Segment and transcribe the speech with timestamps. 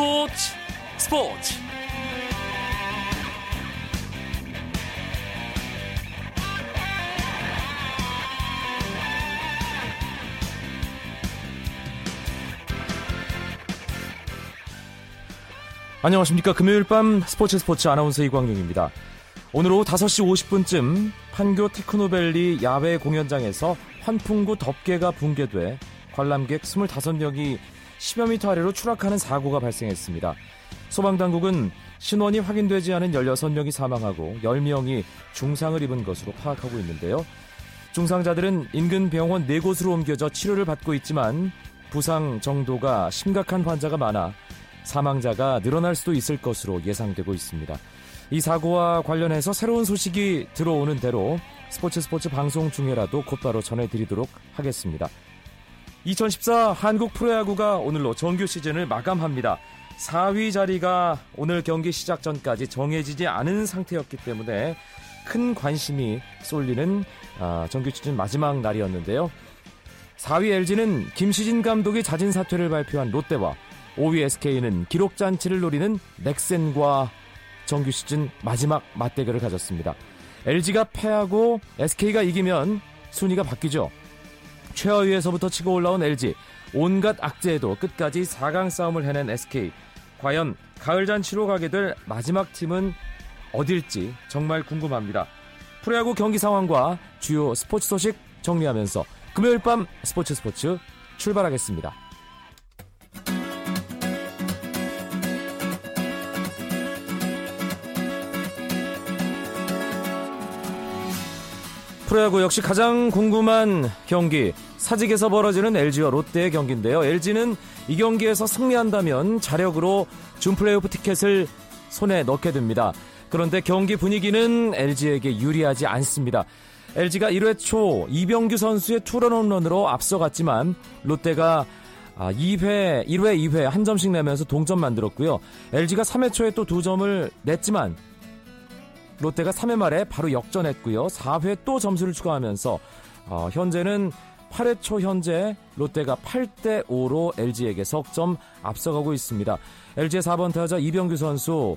[0.00, 0.54] 스포츠
[0.96, 1.54] 스포츠.
[16.00, 16.54] 안녕하십니까.
[16.54, 18.90] 금요일 밤 스포츠 스포츠 아나운서 이광용입니다.
[19.52, 25.78] 오늘 오후 5시 50분쯤 판교 테크노밸리 야외 공연장에서 환풍구 덮개가 붕괴돼
[26.14, 27.58] 관람객 25명이
[28.00, 30.34] 10여 미터 아래로 추락하는 사고가 발생했습니다.
[30.88, 35.04] 소방당국은 신원이 확인되지 않은 16명이 사망하고 10명이
[35.34, 37.24] 중상을 입은 것으로 파악하고 있는데요.
[37.92, 41.52] 중상자들은 인근 병원 4곳으로 옮겨져 치료를 받고 있지만
[41.90, 44.32] 부상 정도가 심각한 환자가 많아
[44.84, 47.76] 사망자가 늘어날 수도 있을 것으로 예상되고 있습니다.
[48.30, 51.38] 이 사고와 관련해서 새로운 소식이 들어오는 대로
[51.68, 55.08] 스포츠 스포츠 방송 중에라도 곧바로 전해드리도록 하겠습니다.
[56.04, 59.58] 2014 한국 프로야구가 오늘로 정규 시즌을 마감합니다.
[59.98, 64.76] 4위 자리가 오늘 경기 시작 전까지 정해지지 않은 상태였기 때문에
[65.26, 67.04] 큰 관심이 쏠리는
[67.38, 69.30] 아, 정규 시즌 마지막 날이었는데요.
[70.16, 73.54] 4위 LG는 김시진 감독이 자진 사퇴를 발표한 롯데와
[73.96, 77.10] 5위 SK는 기록 잔치를 노리는 넥센과
[77.66, 79.94] 정규 시즌 마지막 맞대결을 가졌습니다.
[80.46, 82.80] LG가 패하고 SK가 이기면
[83.10, 83.90] 순위가 바뀌죠.
[84.80, 86.34] 최하위에서부터 치고 올라온 LG,
[86.72, 89.72] 온갖 악재에도 끝까지 4강 싸움을 해낸 SK.
[90.18, 92.94] 과연 가을 잔치로 가게 될 마지막 팀은
[93.52, 95.26] 어딜지 정말 궁금합니다.
[95.82, 100.78] 프로야구 경기 상황과 주요 스포츠 소식 정리하면서 금요일 밤 스포츠 스포츠
[101.18, 102.09] 출발하겠습니다.
[112.10, 117.04] 프로야구 역시 가장 궁금한 경기 사직에서 벌어지는 LG와 롯데의 경기인데요.
[117.04, 117.54] LG는
[117.86, 120.08] 이 경기에서 승리한다면 자력으로
[120.40, 121.46] 준 플레이오프 티켓을
[121.88, 122.92] 손에 넣게 됩니다.
[123.28, 126.46] 그런데 경기 분위기는 LG에게 유리하지 않습니다.
[126.96, 130.74] LG가 1회 초 이병규 선수의 투런 홈런으로 앞서갔지만
[131.04, 131.64] 롯데가
[132.18, 135.38] 2회, 1회, 2회 한 점씩 내면서 동점 만들었고요.
[135.72, 137.94] LG가 3회 초에 또 두 점을 냈지만
[139.20, 141.06] 롯데가 3회 말에 바로 역전했고요.
[141.06, 142.78] 4회 또 점수를 추가하면서
[143.26, 144.10] 어, 현재는
[144.50, 149.56] 8회 초 현재 롯데가 8대 5로 LG에게 석점 앞서가고 있습니다.
[149.96, 151.76] LG의 4번 타자 이병규 선수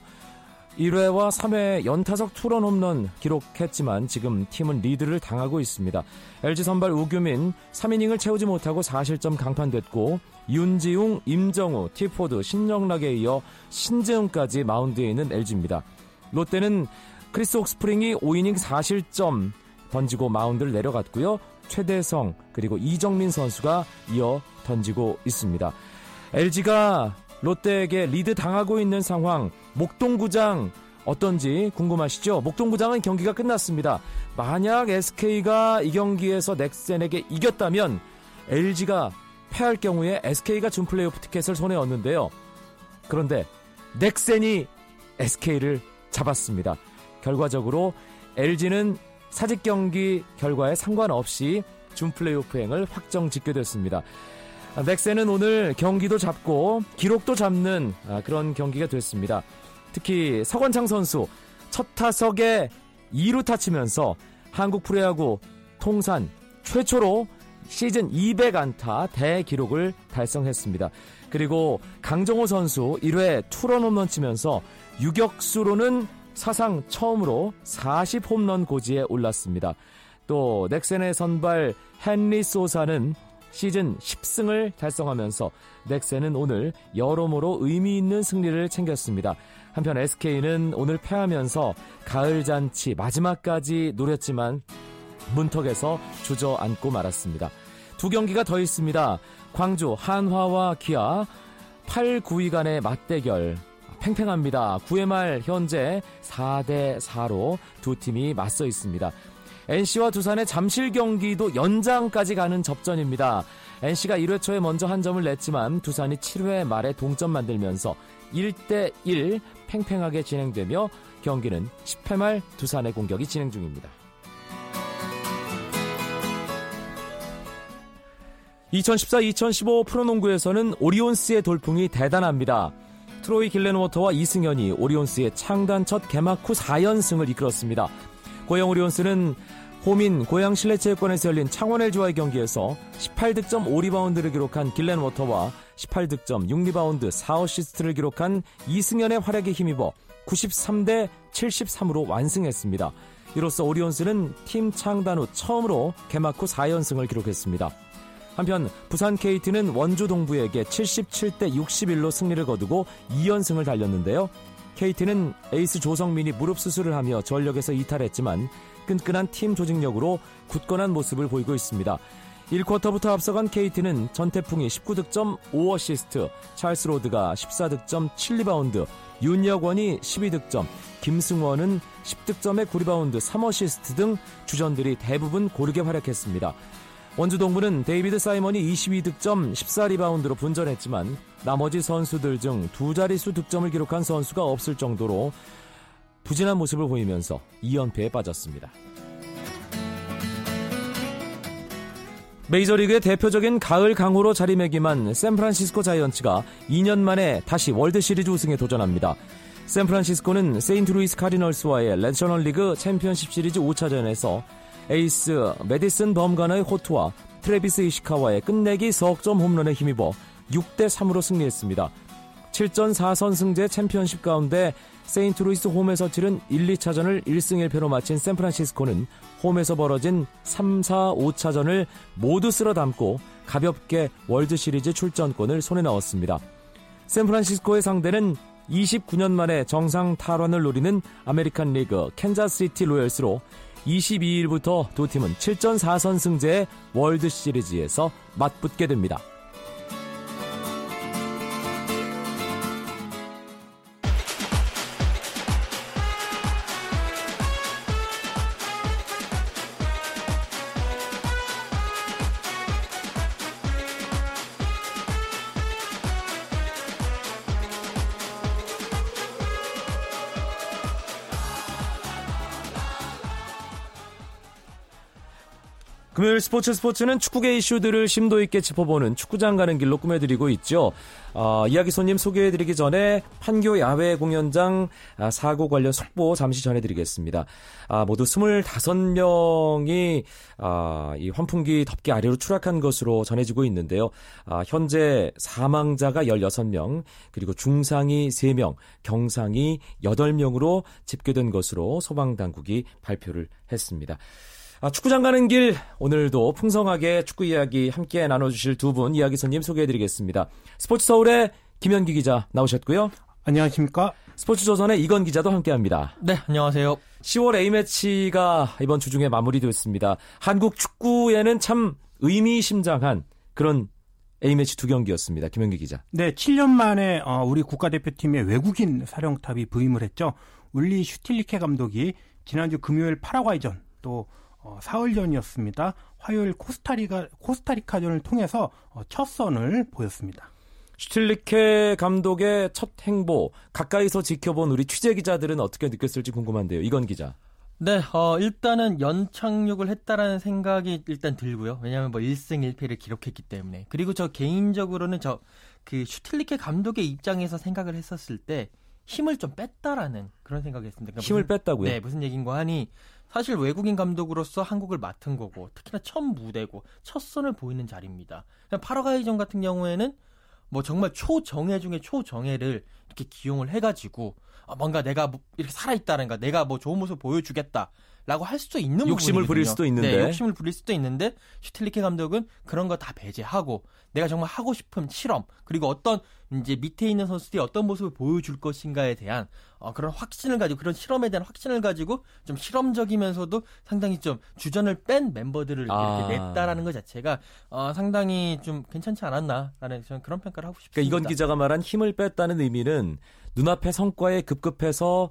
[0.77, 6.03] 1회와 3회 연타석 투런 홈런 기록했지만 지금 팀은 리드를 당하고 있습니다.
[6.43, 15.09] LG 선발 우규민 3이닝을 채우지 못하고 4실점 강판됐고 윤지웅, 임정우, 티포드, 신영락에 이어 신재웅까지 마운드에
[15.09, 15.83] 있는 LG입니다.
[16.31, 16.87] 롯데는
[17.33, 19.51] 크리스 옥스프링이 5이닝 4실점
[19.91, 21.39] 던지고 마운드를 내려갔고요.
[21.67, 25.73] 최대성 그리고 이정민 선수가 이어 던지고 있습니다.
[26.33, 30.71] LG가 롯데에게 리드 당하고 있는 상황 목동구장
[31.05, 32.41] 어떤지 궁금하시죠?
[32.41, 33.99] 목동구장은 경기가 끝났습니다.
[34.37, 37.99] 만약 SK가 이 경기에서 넥센에게 이겼다면
[38.49, 39.11] LG가
[39.49, 42.29] 패할 경우에 SK가 준 플레이오프 티켓을 손에 얻는데요.
[43.07, 43.45] 그런데
[43.99, 44.67] 넥센이
[45.19, 46.77] SK를 잡았습니다.
[47.23, 47.93] 결과적으로
[48.37, 48.97] LG는
[49.29, 51.63] 사직 경기 결과에 상관없이
[51.95, 54.03] 준 플레이오프행을 확정 짓게 됐습니다.
[54.85, 59.43] 넥센은 오늘 경기도 잡고 기록도 잡는 아, 그런 경기가 됐습니다.
[59.91, 61.27] 특히 서건창 선수
[61.69, 62.69] 첫 타석에
[63.13, 64.15] 2루타 치면서
[64.51, 65.39] 한국 프로야구
[65.79, 66.29] 통산
[66.63, 67.27] 최초로
[67.67, 70.89] 시즌 200안타 대기록을 달성했습니다.
[71.29, 74.61] 그리고 강정호 선수 1회 투런 홈런 치면서
[75.01, 79.73] 유격수로는 사상 처음으로 40홈런 고지에 올랐습니다.
[80.27, 81.73] 또 넥센의 선발
[82.05, 83.13] 헨리 소사는
[83.51, 85.51] 시즌 10승을 달성하면서
[85.87, 89.35] 넥센은 오늘 여러모로 의미 있는 승리를 챙겼습니다.
[89.73, 91.73] 한편 SK는 오늘 패하면서
[92.05, 94.61] 가을 잔치 마지막까지 노렸지만
[95.35, 97.49] 문턱에서 주저앉고 말았습니다.
[97.97, 99.19] 두 경기가 더 있습니다.
[99.53, 101.25] 광주 한화와 기아
[101.85, 103.57] 8, 9위 간의 맞대결
[104.03, 104.79] 팽팽합니다.
[104.85, 109.11] 9회 말 현재 4대 4로 두 팀이 맞서 있습니다.
[109.69, 113.45] NC와 두산의 잠실 경기도 연장까지 가는 접전입니다.
[113.81, 117.95] NC가 1회 초에 먼저 한 점을 냈지만 두산이 7회 말에 동점 만들면서
[118.33, 120.89] 1대1 팽팽하게 진행되며
[121.21, 123.89] 경기는 10회 말 두산의 공격이 진행 중입니다.
[128.73, 132.73] 2014-2015 프로농구에서는 오리온스의 돌풍이 대단합니다.
[133.23, 137.87] 트로이 길렌워터와 이승현이 오리온스의 창단 첫 개막 후 4연승을 이끌었습니다.
[138.47, 139.33] 고양 오리온스는
[139.85, 148.43] 홈인 고양 실내체육관에서 열린 창원 LG와의 경기에서 18득점 5리바운드를 기록한 길렌워터와 18득점 6리바운드 4어시스트를 기록한
[148.67, 149.93] 이승현의 활약에 힘입어
[150.25, 152.91] 93대 73으로 완승했습니다.
[153.35, 157.82] 이로써 오리온스는 팀 창단 후 처음으로 개막 후 4연승을 기록했습니다.
[158.35, 164.29] 한편 부산 KT는 원주 동부에게 77대 61로 승리를 거두고 2연승을 달렸는데요.
[164.75, 168.49] KT는 에이스 조성민이 무릎 수술을 하며 전력에서 이탈했지만
[168.87, 171.97] 끈끈한 팀 조직력으로 굳건한 모습을 보이고 있습니다.
[172.51, 178.85] 1쿼터부터 앞서간 KT는 전태풍이 19득점 5어시스트, 찰스 로드가 14득점 7리바운드,
[179.21, 180.65] 윤여권이 12득점,
[181.01, 186.53] 김승원은 10득점에 9리바운드 3어시스트 등 주전들이 대부분 고르게 활약했습니다.
[187.15, 191.15] 원주 동부는 데이비드 사이먼이 22득점 14리바운드로 분전했지만
[191.45, 195.31] 나머지 선수들 중 두 자릿수 득점을 기록한 선수가 없을 정도로
[196.23, 198.71] 부진한 모습을 보이면서 2연패에 빠졌습니다.
[202.47, 209.15] 메이저리그의 대표적인 가을 강호로 자리매김한 샌프란시스코 자이언츠가 2년 만에 다시 월드시리즈 우승에 도전합니다.
[209.67, 214.43] 샌프란시스코는 세인트루이스 카디널스와의 내셔널리그 챔피언십 시리즈 5차전에서
[214.89, 220.11] 에이스 메디슨 범가너의 호투와 트레비스 이시카와의 끝내기 석점 홈런에 힘입어
[220.51, 221.89] 6대 3으로 승리했습니다.
[222.51, 224.73] 7전 4선 승제 챔피언십 가운데
[225.05, 229.07] 세인트루이스 홈에서 치른 1, 2차전을 1승 1패로 마친 샌프란시스코는
[229.43, 236.39] 홈에서 벌어진 3, 4, 5차전을 모두 쓸어 담고 가볍게 월드 시리즈 출전권을 손에 넣었습니다.
[237.07, 238.35] 샌프란시스코의 상대는
[238.69, 243.41] 29년 만에 정상 탈환을 노리는 아메리칸 리그 캔자스시티 로열스로
[243.85, 249.19] 22일부터 두 팀은 7전 4선 승제의 월드 시리즈에서 맞붙게 됩니다.
[276.13, 280.91] 금요일 스포츠 스포츠는 축구계 이슈들을 심도 있게 짚어보는 축구장 가는 길로 꾸며드리고 있죠.
[281.33, 287.45] 어, 이야기 손님 소개해드리기 전에 판교 야외 공연장 아, 사고 관련 속보 잠시 전해드리겠습니다.
[287.87, 290.23] 아, 모두 25명이
[290.59, 294.11] 아, 이 환풍기 덮개 아래로 추락한 것으로 전해지고 있는데요.
[294.45, 304.19] 아, 현재 사망자가 16명, 그리고 중상이 3명, 경상이 8명으로 집계된 것으로 소방당국이 발표를 했습니다.
[304.83, 310.49] 아, 축구장 가는 길 오늘도 풍성하게 축구 이야기 함께 나눠주실 두 분 이야기 손님 소개해드리겠습니다.
[310.77, 313.09] 스포츠 서울의 김현기 기자 나오셨고요.
[313.45, 314.11] 안녕하십니까?
[314.35, 316.17] 스포츠 조선의 이건 기자도 함께합니다.
[316.19, 316.97] 네, 안녕하세요.
[317.21, 320.17] 10월 A매치가 이번 주 중에 마무리됐습니다.
[320.41, 323.87] 한국 축구에는 참 의미심장한 그런
[324.43, 325.47] A매치 두 경기였습니다.
[325.47, 326.03] 김현기 기자.
[326.11, 330.33] 네, 7년 만에 어, 우리 국가대표팀의 외국인 사령탑이 부임을 했죠.
[330.73, 334.27] 울리 슈틸리케 감독이 지난주 금요일 파라과이전 또
[334.63, 335.93] 어, 사흘 전이었습니다.
[336.17, 340.49] 화요일 코스타리카 코스타리카전을 통해서 어, 첫 선을 보였습니다.
[340.97, 346.81] 슈틸리케 감독의 첫 행보 가까이서 지켜본 우리 취재 기자들은 어떻게 느꼈을지 궁금한데요.
[346.81, 347.35] 이건 기자.
[347.79, 351.79] 네, 어, 일단은 연착륙을 했다라는 생각이 일단 들고요.
[351.81, 353.87] 왜냐하면 뭐 1승 1패를 기록했기 때문에.
[353.89, 355.39] 그리고 저 개인적으로는 저
[355.83, 358.69] 그 슈틸리케 감독의 입장에서 생각을 했었을 때
[359.05, 361.11] 힘을 좀 뺐다라는 그런 생각이 했습니다.
[361.11, 361.89] 그러니까 힘을 무슨, 뺐다고요?
[361.89, 362.89] 네, 무슨 얘기인가 하니
[363.33, 368.45] 사실 외국인 감독으로서 한국을 맡은 거고 특히나 첫 무대고 첫 선을 보이는 자리입니다.
[368.79, 370.15] 파라과이전 같은 경우에는
[370.69, 374.35] 뭐 정말 초정예 중에 초정예를 이렇게 기용을 해가지고
[374.67, 377.89] 아, 뭔가 내가 뭐 이렇게 살아있다는가 내가 뭐 좋은 모습 보여주겠다
[378.25, 382.47] 라고 할 수도 있는 욕심을 부릴 수도 있는데 네, 욕심을 부릴 수도 있는데 슈틸리케 감독은
[382.65, 386.19] 그런 거 다 배제하고 내가 정말 하고 싶은 실험 그리고 어떤
[386.51, 389.47] 이제 밑에 있는 선수들이 어떤 모습을 보여줄 것인가에 대한
[389.79, 395.33] 어, 그런 확신을 가지고 그런 실험에 대한 확신을 가지고 좀 실험적이면서도 상당히 좀 주전을 뺀
[395.33, 396.19] 멤버들을 아.
[396.19, 397.39] 이렇게 냈다라는 것 자체가
[397.71, 400.93] 어, 상당히 좀 괜찮지 않았나라는 저는 그런 평가를 하고 싶습니다.
[400.93, 403.17] 그러니까 이건 기자가 말한 힘을 뺐다는 의미는
[403.55, 405.29] 눈앞의 성과에 급급해서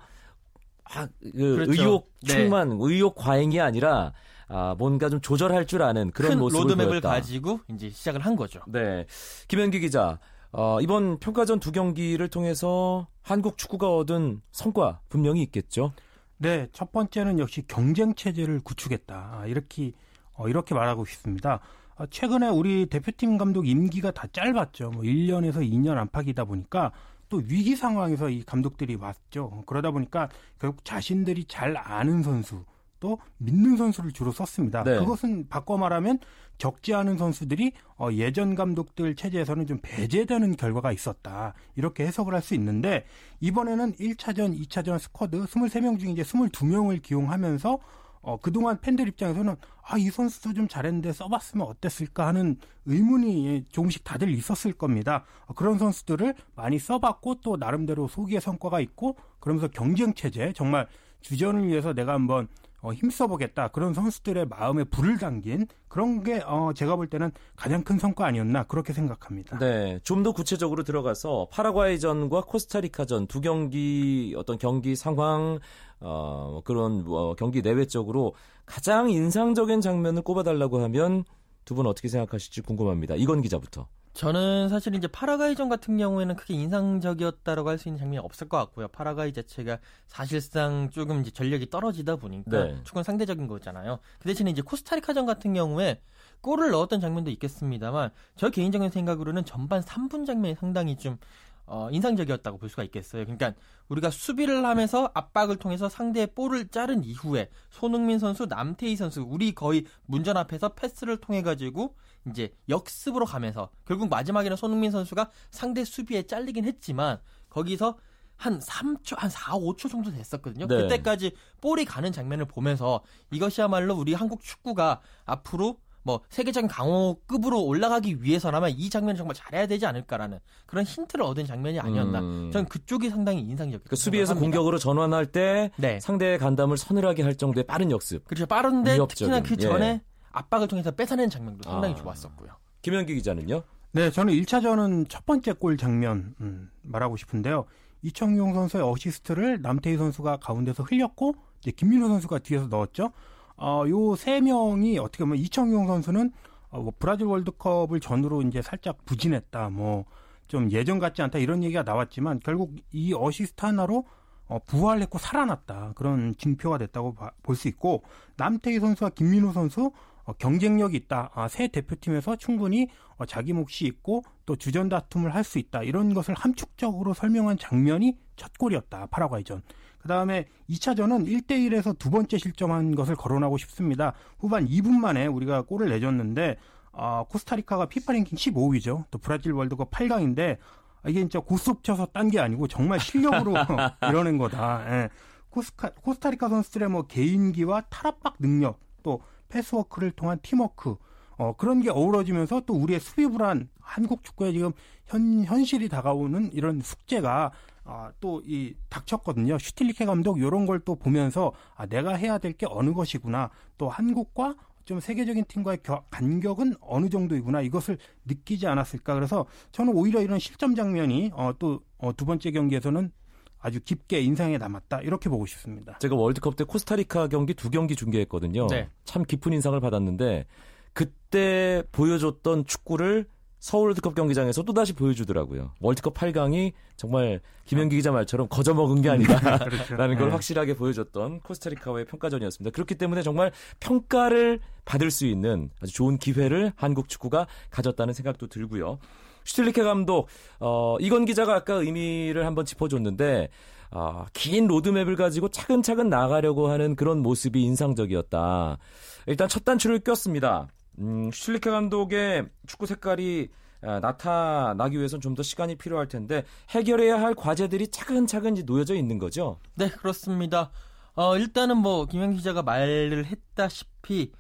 [0.85, 1.73] 아, 그 그렇죠.
[1.73, 2.35] 의욕 네.
[2.35, 2.77] 충만, 네.
[2.79, 4.13] 의욕 과잉이 아니라
[4.49, 7.09] 아, 뭔가 좀 조절할 줄 아는 그런 모습을 로드맵을 보였다.
[7.09, 8.61] 가지고 이제 시작을 한 거죠.
[8.67, 9.07] 네.
[9.49, 10.19] 김현기 기자,
[10.51, 15.93] 어, 이번 평가전 두 경기를 통해서 한국 축구가 얻은 성과 분명히 있겠죠.
[16.37, 19.15] 네, 첫 번째는 역시 경쟁 체제를 구축했다.
[19.15, 19.93] 아, 이렇게
[20.35, 21.61] 어, 이렇게 말하고 싶습니다.
[21.97, 24.91] 어, 최근에 우리 대표팀 감독 임기가 다 짧았죠.
[24.91, 26.93] 뭐 1년에서 2년 안팎이다 보니까
[27.33, 29.63] 또 위기 상황에서 이 감독들이 왔죠.
[29.65, 30.29] 그러다 보니까
[30.61, 32.63] 결국 자신들이 잘 아는 선수
[33.01, 34.85] 또 믿는 선수를 주로 썼습니다.
[34.85, 34.99] 네.
[34.99, 36.19] 그것은 바꿔 말하면
[36.59, 41.55] 적지 않은 선수들이 어, 예전 감독들 체제에서는 좀 배제되는 결과가 있었다.
[41.75, 43.07] 이렇게 해석을 할 수 있는데
[43.41, 47.79] 이번에는 1차전, 2차전 스쿼드 23명 중에 이제 22명을 기용하면서
[48.23, 54.31] 어, 그동안 팬들 입장에서는 아, 이 선수도 좀 잘했는데 써봤으면 어땠을까 하는 의문이 조금씩 다들
[54.31, 55.25] 있었을 겁니다.
[55.47, 60.87] 어, 그런 선수들을 많이 써봤고 또 나름대로 소기의 성과가 있고 그러면서 경쟁 체제 정말
[61.21, 62.49] 주전을 위해서 내가 한번
[62.83, 67.99] 어, 힘써보겠다 그런 선수들의 마음에 불을 당긴 그런 게 어, 제가 볼 때는 가장 큰
[67.99, 69.59] 성과 아니었나 그렇게 생각합니다.
[69.59, 75.59] 네, 좀 더 구체적으로 들어가서 파라과이전과 코스타리카전 두 경기 어떤 경기 상황
[76.01, 78.35] 어, 그런 어, 경기 내외적으로
[78.67, 81.25] 가장 인상적인 장면을 꼽아달라고 하면
[81.65, 83.15] 두 분 어떻게 생각하실지 궁금합니다.
[83.15, 83.87] 이건 기자부터.
[84.15, 88.89] 저는 사실 이제 파라과이전 같은 경우에는 크게 인상적이었다라고 할 수 있는 장면이 없을 것 같고요.
[88.89, 92.81] 파라과이 자체가 사실상 조금 이제 전력이 떨어지다 보니까 네.
[92.85, 93.99] 축구는 상대적인 거잖아요.
[94.19, 96.01] 그 대신에 이제 코스타리카전 같은 경우에
[96.43, 101.19] 골을 넣었던 장면도 있겠습니다만 저 개인적인 생각으로는 전반 3분 장면이 상당히 좀
[101.67, 103.25] 어, 인상적이었다고 볼 수가 있겠어요.
[103.25, 103.55] 그러니까
[103.89, 109.85] 우리가 수비를 하면서 압박을 통해서 상대의 볼을 자른 이후에 손흥민 선수, 남태희 선수, 우리 거의
[110.07, 111.95] 문전 앞에서 패스를 통해 가지고
[112.29, 117.97] 이제 역습으로 가면서 결국 마지막에는 손흥민 선수가 상대 수비에 잘리긴 했지만 거기서
[118.37, 120.67] 한 3초, 한 4, 5초 정도 됐었거든요.
[120.67, 120.77] 네.
[120.77, 128.71] 그때까지 볼이 가는 장면을 보면서 이것이야말로 우리 한국 축구가 앞으로 뭐 세계적인 강호급으로 올라가기 위해서라면
[128.71, 132.21] 이 장면을 정말 잘해야 되지 않을까라는 그런 힌트를 얻은 장면이 아니었나.
[132.21, 132.51] 음.
[132.53, 133.89] 저는 그쪽이 상당히 인상적이었어요.
[133.89, 136.01] 그 수비에서 공격으로 전환할 때 네.
[136.01, 138.25] 상대의 간담을 서늘하게 할 정도의 빠른 역습.
[138.27, 138.47] 그렇죠.
[138.47, 140.01] 빠른데 위협적인, 특히나 그 전에 예.
[140.33, 141.97] 압박을 통해서 뺏어내는 장면도 상당히 아.
[141.97, 142.51] 좋았었고요.
[142.83, 143.63] 김현기 기자는요?
[143.93, 147.67] 네, 저는 1차전은 첫 번째 골 장면 음, 말하고 싶은데요.
[148.03, 153.13] 이청용 선수의 어시스트를 남태희 선수가 가운데서 흘렸고 이제 김민우 선수가 뒤에서 넣었죠.
[153.57, 156.33] 어, 요 세 명이 어떻게 보면 이청용 선수는
[156.71, 159.71] 어, 뭐 브라질 월드컵을 전후로 이제 살짝 부진했다.
[159.71, 160.05] 뭐
[160.49, 164.05] 좀 예전 같지 않다 이런 얘기가 나왔지만 결국 이 어시스트 하나로
[164.49, 168.03] 어, 부활했고 살아났다 그런 징표가 됐다고 볼 수 있고
[168.37, 169.93] 남태희 선수와 김민호 선수
[170.25, 171.31] 어, 경쟁력이 있다.
[171.35, 175.85] 아, 새 대표팀에서 충분히 어, 자기 몫이 있고 또 주전 다툼을 할 수 있다.
[175.85, 179.07] 이런 것을 함축적으로 설명한 장면이 첫 골이었다.
[179.07, 179.63] 파라과이전.
[180.03, 184.13] 그 다음에 2차전은 1대 1에서 두 번째 실점한 것을 거론하고 싶습니다.
[184.39, 186.57] 후반 2분 만에 우리가 골을 내줬는데
[186.93, 189.05] 어, 코스타리카가 피파 랭킹 15위죠.
[189.11, 190.59] 또 브라질 월드컵 8강인데
[191.07, 193.55] 이게 진짜 고속 쳐서 딴 게 아니고 정말 실력으로
[194.09, 194.85] 이러는 거다.
[194.89, 195.09] 예.
[195.51, 200.97] 코스카, 코스타리카 선수들의 뭐 개인기와 탈압박 능력 또 패스워크를 통한 팀워크
[201.37, 204.73] 어, 그런 게 어우러지면서 또 우리의 수비 불안 한국 축구에 지금
[205.07, 207.53] 현, 현실이 다가오는 이런 숙제가
[207.85, 209.59] 아, 또 이 닥쳤거든요.
[209.59, 213.51] 슈틸리케 감독 이런 걸 또 보면서 아, 내가 해야 될 게 어느 것이구나.
[213.79, 217.61] 또 한국과 좀 세계적인 팀과의 겨, 간격은 어느 정도이구나.
[217.63, 219.15] 이것을 느끼지 않았을까.
[219.15, 223.11] 그래서 저는 오히려 이런 실점 장면이 어, 또 어, 두 번째 경기에서는
[223.59, 225.01] 아주 깊게 인상에 남았다.
[225.03, 225.99] 이렇게 보고 싶습니다.
[225.99, 228.67] 제가 월드컵 때 코스타리카 경기 두 경기 중계했거든요.
[228.69, 228.89] 네.
[229.05, 230.47] 참 깊은 인상을 받았는데
[230.93, 233.27] 그때 보여줬던 축구를
[233.59, 235.71] 서울 월드컵 경기장에서 또 다시 보여주더라고요.
[235.81, 239.97] 월드컵 8강이 정말 김현기 기자 말처럼 거저먹은 게 아니다라는 그렇죠.
[239.97, 240.25] 걸 네.
[240.25, 242.75] 확실하게 보여줬던 코스타리카와의 평가전이었습니다.
[242.75, 248.99] 그렇기 때문에 정말 평가를 받을 수 있는 아주 좋은 기회를 한국 축구가 가졌다는 생각도 들고요.
[249.45, 250.27] 슈틸리케 감독,
[250.59, 253.49] 어, 이건 기자가 아까 의미를 한번 짚어줬는데,
[253.91, 258.79] 아, 긴 로드맵을 가지고 차근차근 나가려고 하는 그런 모습이 인상적이었다.
[259.27, 260.69] 일단 첫 단추를 꼈습니다.
[260.99, 263.49] 음, 슈틸리케 감독의 축구 색깔이
[263.85, 269.59] 아, 나타나기 위해서는 좀더 시간이 필요할 텐데 해결해야 할 과제들이 차근차근 이제 놓여져 있는 거죠.
[269.75, 270.71] 네, 그렇습니다.
[271.15, 274.33] 어, 일단은 뭐 김현 기자가 말을 했다시피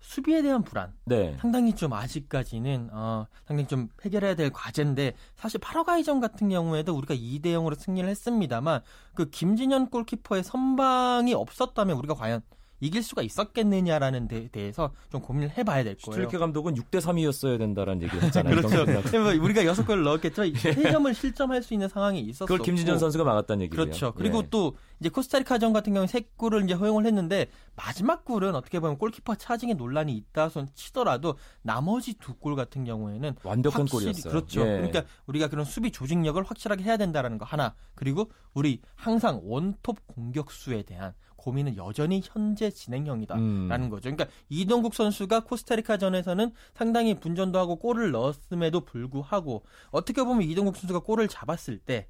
[0.00, 1.36] 수비에 대한 불안 네.
[1.38, 7.46] 상당히 좀 아직까지는 어, 상당히 좀 해결해야 될 과제인데 사실 파라과이전 같은 경우에도 우리가 2대
[7.46, 8.80] 0으로 승리를 했습니다만
[9.14, 12.42] 그 김진현 골키퍼의 선방이 없었다면 우리가 과연
[12.82, 16.14] 이길 수가 있었겠느냐라는 데 대해서 좀 고민을 해봐야 될 거예요.
[16.16, 18.56] 슈틸리케 감독은 6대 3이었어야 된다라는 얘기를 했잖아요.
[18.56, 18.84] 그렇죠.
[18.84, 19.18] 끝나고.
[19.20, 20.42] 뭐 우리가 여섯 골을 넣었겠죠.
[20.58, 23.84] 세 점을 실점할 수 있는 상황이 있었고 그걸 김진현 선수가 막았다는 얘기예요.
[23.84, 24.12] 그렇죠.
[24.14, 24.48] 그리고 예.
[24.50, 27.46] 또 이제 코스타리카전 같은 경우는 세 골을 이제 허용을 했는데
[27.76, 33.36] 마지막 골은 어떻게 보면 골키퍼 차징의 논란이 있다 손 치더라도 나머지 두 골 같은 경우에는
[33.44, 34.30] 완벽한 확실히 골이었어요.
[34.32, 34.60] 그렇죠.
[34.62, 34.64] 예.
[34.64, 37.76] 그러니까 우리가 그런 수비 조직력을 확실하게 해야 된다라는 거 하나.
[37.94, 41.12] 그리고 우리 항상 원톱 공격수에 대한
[41.42, 43.42] 고민은 여전히 현재 진행형이다라는
[43.86, 43.90] 음.
[43.90, 44.02] 거죠.
[44.02, 51.26] 그러니까 이동국 선수가 코스타리카전에서는 상당히 분전도 하고 골을 넣었음에도 불구하고 어떻게 보면 이동국 선수가 골을
[51.26, 52.06] 잡았을 때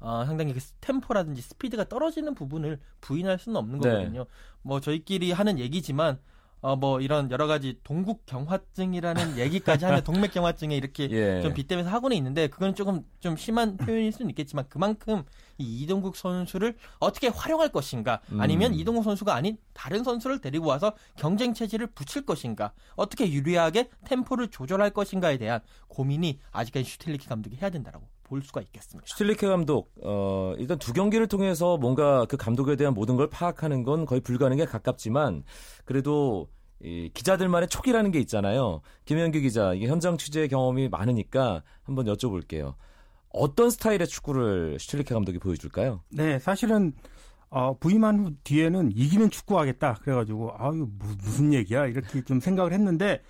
[0.00, 3.90] 어, 상당히 그 템포라든지 스피드가 떨어지는 부분을 부인할 수는 없는 네.
[3.90, 4.26] 거거든요.
[4.62, 6.20] 뭐 저희끼리 하는 얘기지만
[6.60, 11.40] 어, 뭐 이런 여러 가지 동국 경화증이라는 얘기까지 하는 동맥 경화증에 이렇게 예.
[11.40, 15.22] 좀 빗대면서 하고는 있는데 그건 조금 좀 심한 표현일 수는 있겠지만 그만큼
[15.58, 18.78] 이 이동국 선수를 어떻게 활용할 것인가 아니면 음.
[18.78, 24.90] 이동국 선수가 아닌 다른 선수를 데리고 와서 경쟁 체제를 붙일 것인가 어떻게 유리하게 템포를 조절할
[24.90, 29.06] 것인가에 대한 고민이 아직까지 슈틸리케 감독이 해야 된다라고 볼 수가 있겠습니다.
[29.08, 34.04] 슈틸리케 감독, 어, 일단 두 경기를 통해서 뭔가 그 감독에 대한 모든 걸 파악하는 건
[34.04, 35.42] 거의 불가능에 가깝지만
[35.84, 36.48] 그래도
[36.80, 38.82] 이 기자들만의 촉이라는 게 있잖아요.
[39.04, 42.74] 김현기 기자, 이게 현장 취재 경험이 많으니까 한번 여쭤볼게요.
[43.30, 46.02] 어떤 스타일의 축구를 슈틸리케 감독이 보여줄까요?
[46.10, 46.92] 네, 사실은
[47.50, 50.00] 어, 부임한 후 뒤에는 이기는 축구하겠다.
[50.02, 53.22] 그래가지고 아유 무, 무슨 얘기야 이렇게 좀 생각을 했는데 어,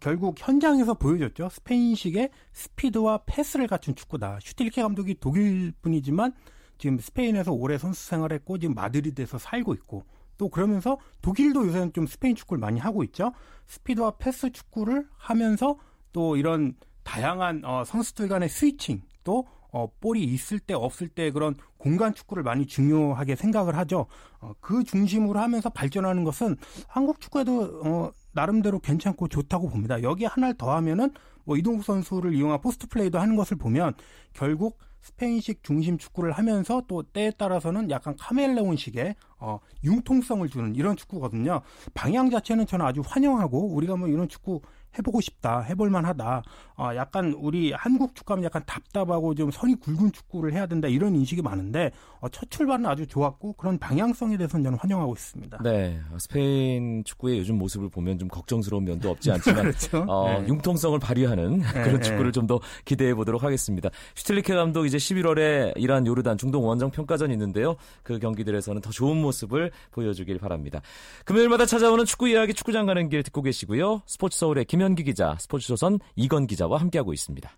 [0.00, 1.48] 결국 현장에서 보여줬죠.
[1.50, 4.38] 스페인식의 스피드와 패스를 갖춘 축구다.
[4.40, 6.32] 슈틸리케 감독이 독일 분이지만
[6.78, 10.04] 지금 스페인에서 오래 선수 생활했고 지금 마드리드에서 살고 있고
[10.38, 13.32] 또 그러면서 독일도 요새는 좀 스페인 축구를 많이 하고 있죠.
[13.66, 15.76] 스피드와 패스 축구를 하면서
[16.12, 21.54] 또 이런 다양한 어, 선수들 간의 스위칭 또 어, 볼이 있을 때 없을 때 그런
[21.78, 24.06] 공간 축구를 많이 중요하게 생각을 하죠.
[24.40, 26.56] 어, 그 중심으로 하면서 발전하는 것은
[26.88, 30.02] 한국 축구에도 어, 나름대로 괜찮고 좋다고 봅니다.
[30.02, 31.12] 여기에 하나를 더하면은
[31.44, 33.94] 뭐 이동국 선수를 이용한 포스트 플레이도 하는 것을 보면
[34.32, 41.60] 결국 스페인식 중심 축구를 하면서 또 때에 따라서는 약간 카멜레온식의 어, 융통성을 주는 이런 축구거든요.
[41.92, 44.60] 방향 자체는 저는 아주 환영하고 우리가 뭐 이런 축구
[44.98, 46.42] 해보고 싶다, 해볼만하다.
[46.76, 51.42] 어, 약간 우리 한국 축구하면 약간 답답하고 좀 선이 굵은 축구를 해야 된다 이런 인식이
[51.42, 55.58] 많은데 어, 첫 출발은 아주 좋았고 그런 방향성에 대해서는 저는 환영하고 있습니다.
[55.62, 60.04] 네, 스페인 축구의 요즘 모습을 보면 좀 걱정스러운 면도 없지 않지만 그렇죠.
[60.08, 60.48] 어, 네.
[60.48, 62.00] 융통성을 발휘하는 그런 네.
[62.00, 63.88] 축구를 좀더 기대해 보도록 하겠습니다.
[64.14, 67.76] 슈틸리케 감독 이제 11월에 이란 요르단 중동 원정 평가전이 있는데요.
[68.02, 70.80] 그 경기들에서는 더 좋은 모습을 보여주길 바랍니다.
[71.24, 74.02] 금요일마다 찾아오는 축구 이야기 축구장 가는 길 듣고 계시고요.
[74.06, 77.50] 스포츠 서울의 김 현기 기자, 스포츠조선 이건 기자와 함께하고 있습니다.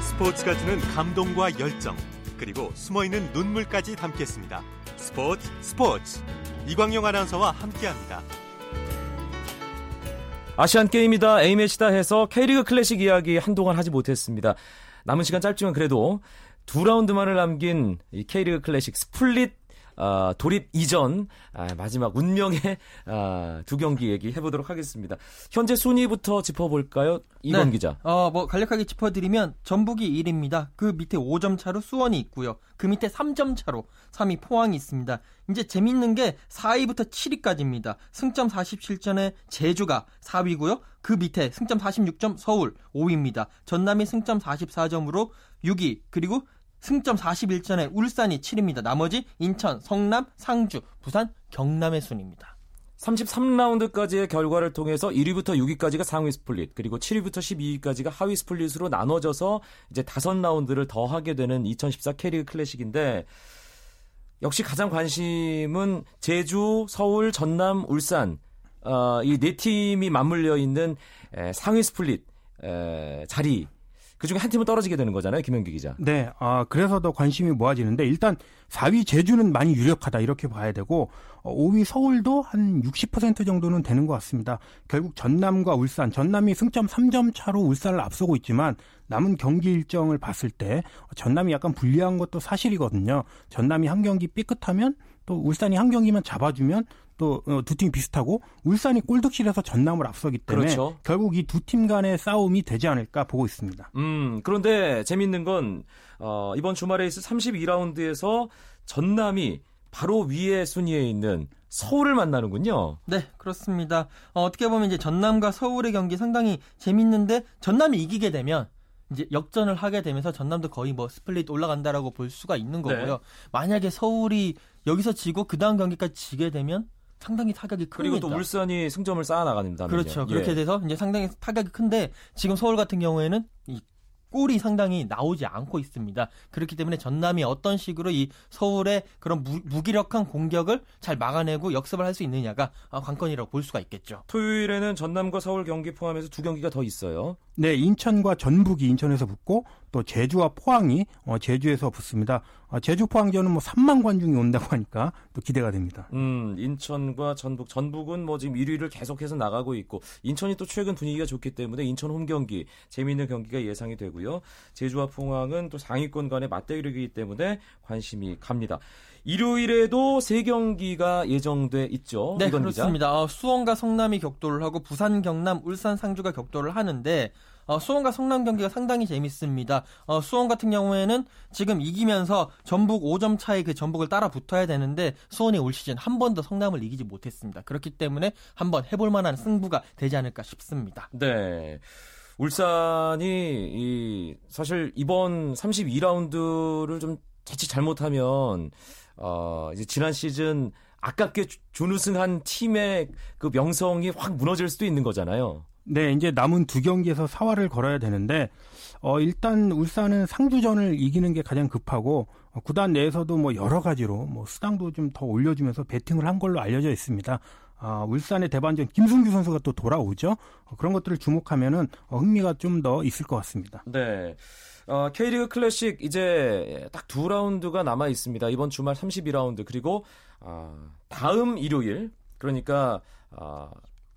[0.00, 1.94] 스포츠가 주는 감동과 열정
[2.38, 4.62] 그리고 숨어있는 눈물까지 담겠습니다.
[4.96, 6.20] 스포츠 스포츠
[6.66, 8.22] 이광용 아나운서와 함께합니다.
[10.56, 14.54] 아시안 게임이다 A매치다 해서 K리그 클래식 이야기 한동안 하지 못했습니다.
[15.04, 16.20] 남은 시간 짧지만 그래도
[16.64, 19.52] 두 라운드만을 남긴 이 K리그 클래식 스플릿
[19.96, 22.60] 아, 돌입 이전 아, 마지막 운명의
[23.06, 25.16] 아, 두 경기 얘기 해보도록 하겠습니다.
[25.50, 27.20] 현재 순위부터 짚어볼까요?
[27.42, 27.70] 이건 네.
[27.72, 27.98] 기자.
[28.02, 30.68] 어, 뭐 간략하게 짚어드리면 전북이 1위입니다.
[30.76, 32.56] 그 밑에 5점 차로 수원이 있고요.
[32.76, 35.20] 그 밑에 3점 차로 3위 포항이 있습니다.
[35.50, 37.96] 이제 재밌는 게 4위부터 7위까지입니다.
[38.12, 40.80] 승점 47점의 제주가 4위고요.
[41.00, 43.46] 그 밑에 승점 46점 서울 5위입니다.
[43.64, 45.30] 전남이 승점 44점으로
[45.64, 46.42] 6위 그리고
[46.86, 48.80] 승점 41점의 울산이 7위입니다.
[48.80, 52.56] 나머지 인천, 성남, 상주, 부산, 경남의 순입니다.
[52.98, 57.38] 33라운드까지의 결과를 통해서 1위부터 6위까지가 상위 스플릿, 그리고 7위부터
[57.80, 63.26] 12위까지가 하위 스플릿으로 나눠져서 이제 다섯 라운드를 더 하게 되는 2014 K리그 클래식인데
[64.42, 68.38] 역시 가장 관심은 제주, 서울, 전남, 울산
[68.82, 70.94] 어, 이 네 팀이 맞물려 있는
[71.34, 72.24] 에, 상위 스플릿
[72.62, 73.66] 에, 자리
[74.18, 75.94] 그 중에 한 팀은 떨어지게 되는 거잖아요, 김현기 기자.
[75.98, 78.36] 네, 아, 그래서 더 관심이 모아지는데 일단
[78.70, 81.10] 4위 제주는 많이 유력하다 이렇게 봐야 되고
[81.42, 84.58] 어, 5위 서울도 한 60% 정도는 되는 것 같습니다.
[84.88, 88.76] 결국 전남과 울산, 전남이 승점 3점 차로 울산을 앞서고 있지만
[89.08, 90.82] 남은 경기 일정을 봤을 때
[91.14, 93.22] 전남이 약간 불리한 것도 사실이거든요.
[93.50, 94.94] 전남이 한 경기 삐끗하면
[95.26, 96.84] 또 울산이 한 경기만 잡아주면
[97.16, 100.98] 또 두 팀이 비슷하고 울산이 골득실에서 전남을 앞서기 때문에 그렇죠.
[101.02, 103.90] 결국 이 두 팀 간의 싸움이 되지 않을까 보고 있습니다.
[103.96, 105.82] 음, 그런데 재밌는 건,
[106.18, 108.48] 어, 이번 주말에 있을 32라운드에서
[108.84, 112.98] 전남이 바로 위에 순위에 있는 서울을 만나는군요.
[113.06, 114.08] 네, 그렇습니다.
[114.34, 118.68] 어, 어떻게 보면 이제 전남과 서울의 경기 상당히 재밌는데 전남이 이기게 되면
[119.10, 123.06] 이제 역전을 하게 되면서 전남도 거의 뭐 스플릿 올라간다라고 볼 수가 있는 거고요.
[123.06, 123.18] 네.
[123.52, 124.54] 만약에 서울이
[124.86, 126.88] 여기서 지고 그 다음 경기까지 지게 되면
[127.20, 127.96] 상당히 타격이 큽니다.
[127.96, 129.86] 그리고 또 울산이 승점을 쌓아 나갑니다.
[129.86, 130.26] 그렇죠.
[130.26, 133.80] 그렇게 돼서 이제 상당히 타격이 큰데 지금 서울 같은 경우에는 이
[134.30, 136.28] 골이 상당히 나오지 않고 있습니다.
[136.50, 142.12] 그렇기 때문에 전남이 어떤 식으로 이 서울의 그런 무, 무기력한 공격을 잘 막아내고 역습을 할
[142.12, 144.22] 수 있느냐가 아, 관건이라고 볼 수가 있겠죠.
[144.26, 147.36] 토요일에는 전남과 서울 경기 포함해서 두 경기가 더 있어요.
[147.58, 152.42] 네, 인천과 전북이 인천에서 붙고 또 제주와 포항이 어, 제주에서 붙습니다.
[152.68, 156.06] 어, 제주 포항전은 뭐 3만 관중이 온다고 하니까 또 기대가 됩니다.
[156.12, 161.52] 음, 인천과 전북, 전북은 뭐 지금 1위를 계속해서 나가고 있고 인천이 또 최근 분위기가 좋기
[161.52, 164.42] 때문에 인천 홈 경기 재미있는 경기가 예상이 되고요.
[164.74, 168.80] 제주와 포항은 또 상위권 간의 맞대결이기 때문에 관심이 갑니다.
[169.26, 172.36] 일요일에도 세 경기가 예정돼 있죠.
[172.38, 173.12] 네, 그렇습니다.
[173.12, 177.32] 어, 수원과 성남이 격돌을 하고 부산, 경남, 울산, 상주가 격돌을 하는데
[177.66, 179.82] 어, 수원과 성남 경기가 상당히 재밌습니다.
[180.06, 185.58] 어, 수원 같은 경우에는 지금 이기면서 전북 5점 차의 그 전북을 따라 붙어야 되는데 수원이
[185.58, 187.62] 올 시즌 한 번도 성남을 이기지 못했습니다.
[187.62, 191.08] 그렇기 때문에 한번 해볼 만한 승부가 되지 않을까 싶습니다.
[191.10, 191.80] 네.
[192.38, 198.70] 울산이 이 사실 이번 32라운드를 좀 자칫 잘못하면
[199.16, 205.64] 어 이제 지난 시즌 아깝게 준우승한 팀의 그 명성이 확 무너질 수도 있는 거잖아요.
[205.84, 208.50] 네, 이제 남은 두 경기에서 사활을 걸어야 되는데
[209.00, 214.46] 어 일단 울산은 상주전을 이기는 게 가장 급하고 어, 구단 내에서도 뭐 여러 가지로 뭐
[214.46, 217.38] 수당도 좀 더 올려주면서 베팅을 한 걸로 알려져 있습니다.
[217.78, 220.36] 아, 울산의 대반전 김승규 선수가 또 돌아오죠.
[220.64, 223.82] 어, 그런 것들을 주목하면은 어, 흥미가 좀 더 있을 것 같습니다.
[223.86, 224.34] 네.
[224.86, 228.48] 어, K리그 클래식 이제 딱 두 라운드가 남아 있습니다.
[228.50, 230.04] 이번 주말 32라운드 그리고
[230.40, 230.76] 어,
[231.08, 233.70] 다음 일요일 그러니까 어,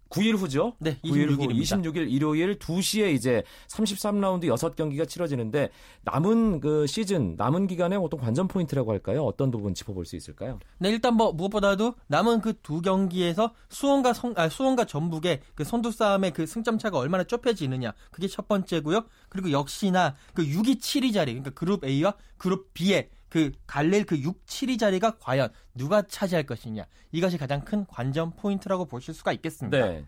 [0.09, 0.73] 9일 후죠.
[0.79, 1.83] 네, 9일 후 26일입니다.
[1.83, 5.69] 26일 일요일 2시에 이제 33라운드 6경기가 치러지는데
[6.03, 9.23] 남은 그 시즌 남은 기간에 어떤 관전 포인트라고 할까요?
[9.23, 10.59] 어떤 부분 짚어볼 수 있을까요?
[10.79, 15.91] 네, 일단 뭐 무엇보다도 남은 그 두 경기에서 수원과 성, 아, 수원과 전북의 그 선두
[15.91, 19.05] 싸움의 그 승점 차가 얼마나 좁혀지느냐 그게 첫 번째고요.
[19.29, 24.45] 그리고 역시나 그 6위 7위 자리 그러니까 그룹 A와 그룹 B의 그 갈릴 그 6,
[24.45, 29.77] 7위 자리가 과연 누가 차지할 것이냐 이것이 가장 큰 관전 포인트라고 보실 수가 있겠습니다.
[29.77, 30.05] 네.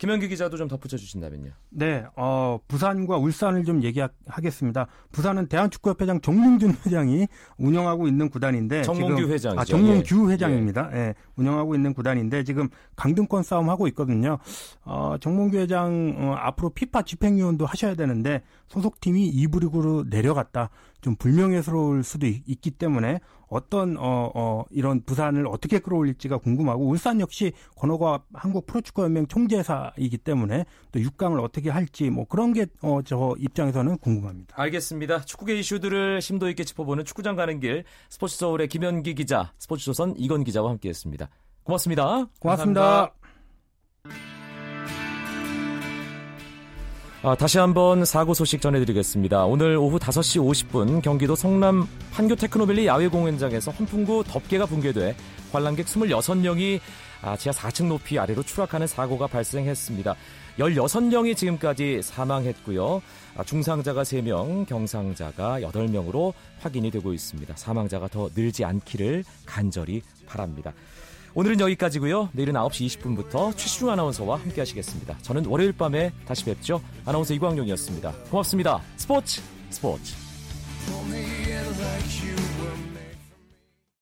[0.00, 1.50] 김현기 기자도 좀 덧붙여 주신다면요.
[1.68, 4.86] 네, 어, 부산과 울산을 좀 얘기하겠습니다.
[5.12, 7.26] 부산은 대한축구협회장 정몽준 회장이
[7.58, 9.60] 운영하고 있는 구단인데 정몽규 회장이죠.
[9.60, 10.88] 아, 정몽규 회장입니다.
[10.94, 11.14] 예.
[11.36, 14.38] 운영하고 있는 구단인데 지금 강등권 싸움 하고 있거든요.
[14.84, 20.70] 어, 정몽규 회장 어, 앞으로 피파 집행위원도 하셔야 되는데 소속팀이 2부 리그로 내려갔다.
[21.00, 27.20] 좀 불명예스러울 수도 있, 기 때문에 어떤 어, 어, 이런 부산을 어떻게 끌어올릴지가 궁금하고 울산
[27.20, 33.34] 역시 권호가 한국 프로축구연맹 총재사이기 때문에 또 6강을 어떻게 할지 뭐 그런 게 어, 저
[33.38, 34.54] 입장에서는 궁금합니다.
[34.60, 35.22] 알겠습니다.
[35.22, 40.70] 축구계 이슈들을 심도 있게 짚어보는 축구장 가는 길 스포츠 서울의 김현기 기자, 스포츠조선 이건 기자와
[40.70, 41.28] 함께했습니다.
[41.64, 42.26] 고맙습니다.
[42.40, 42.80] 고맙습니다.
[42.80, 43.19] 감사합니다.
[47.22, 49.44] 아, 다시 한번 사고 소식 전해드리겠습니다.
[49.44, 55.14] 오늘 오후 5시 50분 경기도 성남 판교 테크노밸리 야외공연장에서 환풍구 덮개가 붕괴돼
[55.52, 56.80] 관람객 26명이
[57.20, 60.16] 아, 지하 4층 높이 아래로 추락하는 사고가 발생했습니다.
[60.58, 63.02] 16명이 지금까지 사망했고요.
[63.36, 67.54] 아, 중상자가 3명, 경상자가 8명으로 확인이 되고 있습니다.
[67.54, 70.72] 사망자가 더 늘지 않기를 간절히 바랍니다.
[71.34, 72.30] 오늘은 여기까지고요.
[72.32, 75.16] 내일은 9시 20분부터 최시중 아나운서와 함께 하시겠습니다.
[75.22, 76.80] 저는 월요일 밤에 다시 뵙죠.
[77.04, 78.12] 아나운서 이광용이었습니다.
[78.30, 78.80] 고맙습니다.
[78.96, 79.40] 스포츠
[79.70, 80.14] 스포츠.